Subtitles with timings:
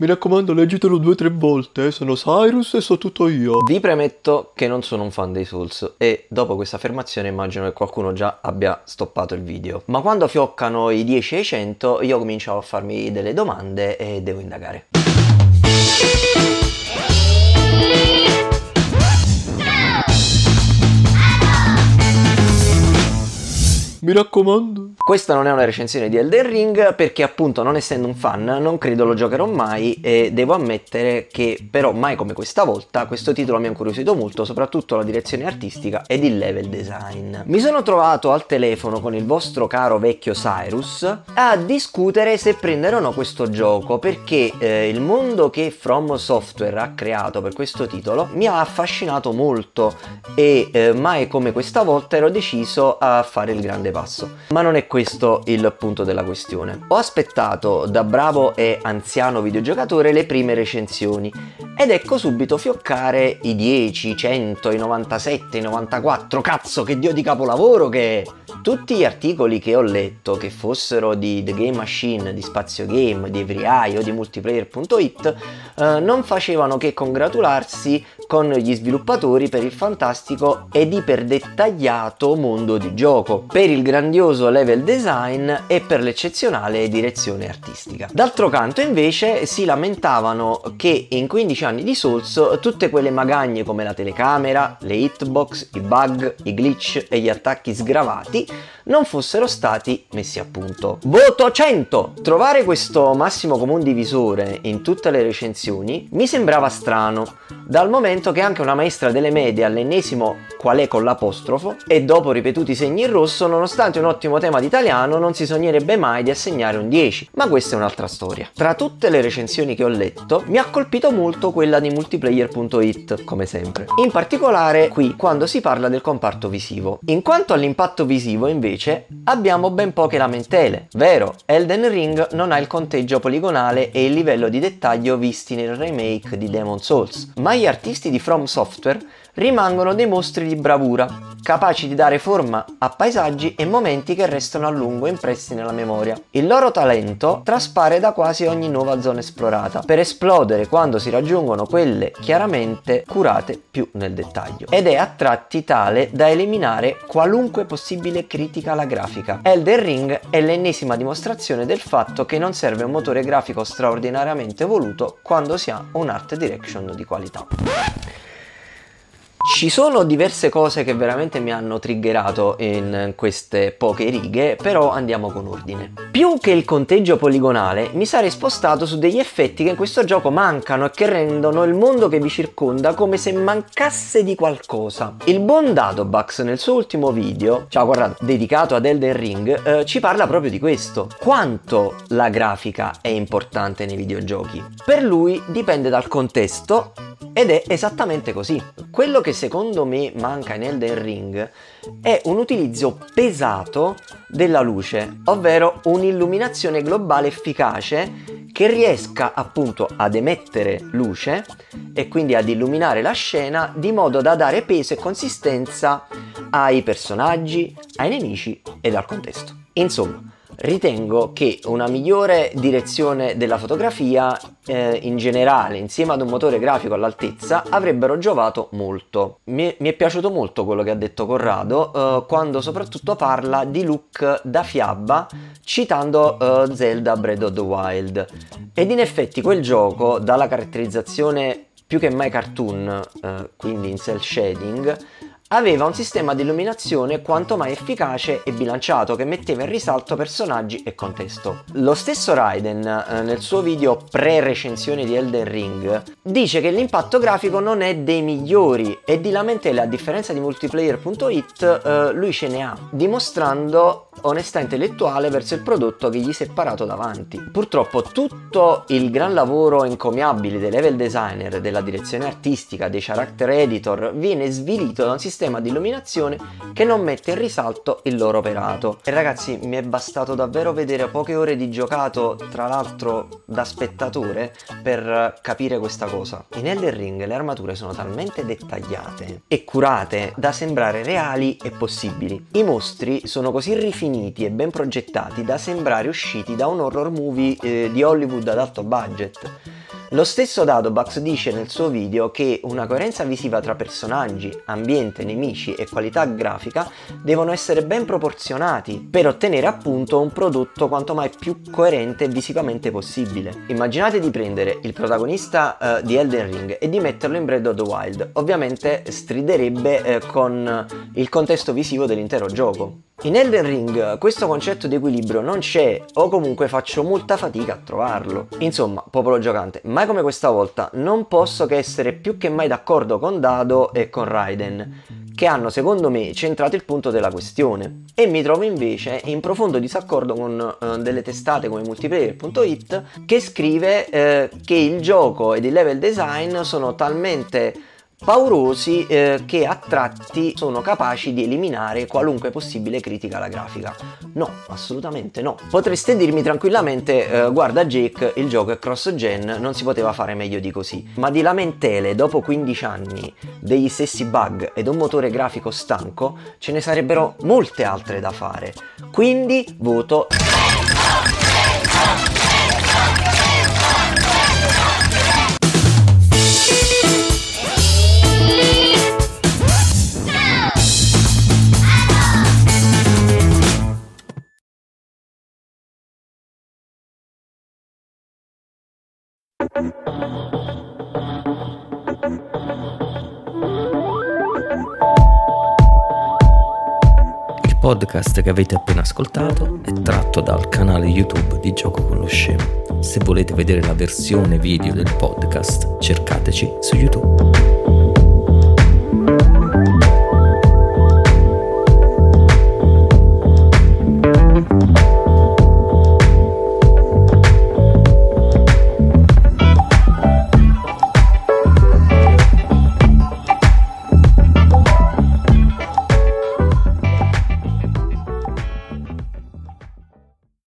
[0.00, 1.90] Mi raccomando, leggitelo due o tre volte, eh.
[1.90, 3.58] sono Cyrus e so tutto io.
[3.58, 7.74] Vi premetto che non sono un fan dei Souls e dopo questa affermazione immagino che
[7.74, 9.82] qualcuno già abbia stoppato il video.
[9.86, 14.22] Ma quando fioccano i 10 e i 100 io comincio a farmi delle domande e
[14.22, 14.86] devo indagare.
[24.10, 24.90] Mi raccomando.
[25.10, 28.76] Questa non è una recensione di Elden Ring perché appunto non essendo un fan non
[28.78, 33.58] credo lo giocherò mai e devo ammettere che però mai come questa volta questo titolo
[33.58, 37.36] mi ha incuriosito molto soprattutto la direzione artistica ed il level design.
[37.44, 41.02] Mi sono trovato al telefono con il vostro caro vecchio Cyrus
[41.34, 46.78] a discutere se prendere o no questo gioco perché eh, il mondo che From Software
[46.78, 49.96] ha creato per questo titolo mi ha affascinato molto
[50.34, 53.99] e eh, mai come questa volta ero deciso a fare il grande passo.
[54.48, 56.84] Ma non è questo il punto della questione.
[56.88, 61.32] Ho aspettato da bravo e anziano videogiocatore le prime recensioni
[61.76, 67.12] ed ecco subito fioccare i 10, i 100, i 97, i 94, cazzo che dio
[67.12, 68.49] di capolavoro che è!
[68.62, 73.30] Tutti gli articoli che ho letto, che fossero di The Game Machine, di Spazio Game,
[73.30, 75.34] di EveryEye o di Multiplayer.it,
[75.76, 82.94] eh, non facevano che congratularsi con gli sviluppatori per il fantastico ed iperdettagliato mondo di
[82.94, 88.08] gioco, per il grandioso level design e per l'eccezionale direzione artistica.
[88.12, 93.84] D'altro canto invece si lamentavano che in 15 anni di Souls tutte quelle magagne come
[93.84, 98.39] la telecamera, le hitbox, i bug, i glitch e gli attacchi sgravati
[98.84, 100.98] non fossero stati messi a punto.
[101.04, 102.14] Voto 100!
[102.22, 107.36] Trovare questo massimo comune divisore in tutte le recensioni mi sembrava strano,
[107.70, 112.32] dal momento che anche una maestra delle medie all'ennesimo qual è con l'apostrofo e dopo
[112.32, 116.30] ripetuti segni in rosso, nonostante un ottimo tema di italiano, non si sognerebbe mai di
[116.30, 117.30] assegnare un 10.
[117.34, 118.50] Ma questa è un'altra storia.
[118.52, 123.46] Tra tutte le recensioni che ho letto, mi ha colpito molto quella di multiplayer.it, come
[123.46, 123.86] sempre.
[124.02, 126.98] In particolare qui quando si parla del comparto visivo.
[127.06, 130.88] In quanto all'impatto visivo, invece, abbiamo ben poche lamentele.
[130.94, 135.76] Vero, Elden Ring non ha il conteggio poligonale e il livello di dettaglio visti nel
[135.76, 138.98] remake di Demon Souls, ma gli artisti di From Software
[139.34, 141.06] rimangono dei mostri di bravura,
[141.42, 146.20] capaci di dare forma a paesaggi e momenti che restano a lungo impressi nella memoria.
[146.30, 151.64] Il loro talento traspare da quasi ogni nuova zona esplorata, per esplodere quando si raggiungono
[151.64, 154.66] quelle chiaramente curate più nel dettaglio.
[154.68, 159.40] Ed è a tratti tale da eliminare qualunque possibile critica alla grafica.
[159.42, 165.18] Elden Ring è l'ennesima dimostrazione del fatto che non serve un motore grafico straordinariamente voluto
[165.22, 167.46] quando si ha un art direction di qualità.
[169.52, 175.30] Ci sono diverse cose che veramente mi hanno triggerato in queste poche righe, però andiamo
[175.30, 175.92] con ordine.
[176.10, 180.30] Più che il conteggio poligonale, mi sarei spostato su degli effetti che in questo gioco
[180.30, 185.16] mancano e che rendono il mondo che vi circonda come se mancasse di qualcosa.
[185.24, 190.00] Il buon Dadobax nel suo ultimo video, ciao guardate, dedicato ad Elden Ring, eh, ci
[190.00, 191.08] parla proprio di questo.
[191.18, 194.62] Quanto la grafica è importante nei videogiochi.
[194.84, 196.92] Per lui dipende dal contesto
[197.32, 198.62] ed è esattamente così.
[198.90, 201.50] Quello che secondo me manca in Elden Ring
[202.00, 203.96] è un utilizzo pesato
[204.28, 211.44] della luce, ovvero un'illuminazione globale efficace che riesca appunto ad emettere luce
[211.94, 216.06] e quindi ad illuminare la scena di modo da dare peso e consistenza
[216.50, 219.54] ai personaggi, ai nemici ed al contesto.
[219.74, 220.20] Insomma,
[220.60, 226.94] ritengo che una migliore direzione della fotografia eh, in generale insieme ad un motore grafico
[226.94, 229.38] all'altezza avrebbero giovato molto.
[229.44, 233.84] Mi, mi, è piaciuto molto quello che ha detto Corrado eh, quando soprattutto parla di
[233.84, 235.26] look da fiaba
[235.62, 238.26] citando eh, Zelda Breath of the Wild
[238.74, 244.20] ed in effetti quel gioco dalla caratterizzazione più che mai cartoon, eh, quindi in cell
[244.20, 244.96] shading,
[245.52, 250.82] aveva un sistema di illuminazione quanto mai efficace e bilanciato che metteva in risalto personaggi
[250.84, 251.64] e contesto.
[251.72, 257.58] Lo stesso Raiden eh, nel suo video pre-recensione di Elden Ring dice che l'impatto grafico
[257.58, 262.62] non è dei migliori e di lamentele a differenza di multiplayer.it eh, lui ce ne
[262.62, 267.40] ha, dimostrando onestà intellettuale verso il prodotto che gli si è parato davanti.
[267.40, 274.12] Purtroppo tutto il gran lavoro encomiabile dei level designer, della direzione artistica, dei character editor
[274.14, 276.36] viene svilito da un sistema di illuminazione
[276.72, 278.98] che non mette in risalto il loro operato.
[279.04, 284.54] E ragazzi mi è bastato davvero vedere poche ore di giocato, tra l'altro da spettatore,
[284.82, 286.44] per capire questa cosa.
[286.56, 292.46] In Elden Ring le armature sono talmente dettagliate e curate da sembrare reali e possibili.
[292.52, 297.10] I mostri sono così rifiniti definiti e ben progettati da sembrare usciti da un horror
[297.10, 299.38] movie eh, di Hollywood ad alto budget.
[300.12, 305.74] Lo stesso Dadobax dice nel suo video che una coerenza visiva tra personaggi, ambiente, nemici
[305.74, 306.90] e qualità grafica
[307.22, 313.52] devono essere ben proporzionati per ottenere appunto un prodotto quanto mai più coerente visivamente possibile.
[313.68, 317.76] Immaginate di prendere il protagonista uh, di Elden Ring e di metterlo in Breath of
[317.76, 323.09] the Wild, ovviamente striderebbe eh, con il contesto visivo dell'intero gioco.
[323.24, 327.80] In Elden Ring questo concetto di equilibrio non c'è o comunque faccio molta fatica a
[327.84, 328.48] trovarlo.
[328.60, 333.18] Insomma, popolo giocante, mai come questa volta non posso che essere più che mai d'accordo
[333.18, 335.02] con Dado e con Raiden,
[335.34, 338.04] che hanno secondo me centrato il punto della questione.
[338.14, 344.06] E mi trovo invece in profondo disaccordo con uh, delle testate come multiplayer.it che scrive
[344.06, 347.74] uh, che il gioco ed il level design sono talmente
[348.24, 353.94] paurosi eh, che a tratti sono capaci di eliminare qualunque possibile critica alla grafica.
[354.34, 355.56] No, assolutamente no.
[355.70, 360.60] Potreste dirmi tranquillamente, eh, guarda Jake, il gioco è cross-gen, non si poteva fare meglio
[360.60, 361.08] di così.
[361.14, 366.72] Ma di lamentele dopo 15 anni, degli stessi bug ed un motore grafico stanco, ce
[366.72, 368.74] ne sarebbero molte altre da fare.
[369.10, 370.26] Quindi voto...
[397.90, 403.00] podcast che avete appena ascoltato è tratto dal canale YouTube di Gioco con lo Scemo.
[403.00, 407.89] Se volete vedere la versione video del podcast, cercateci su YouTube.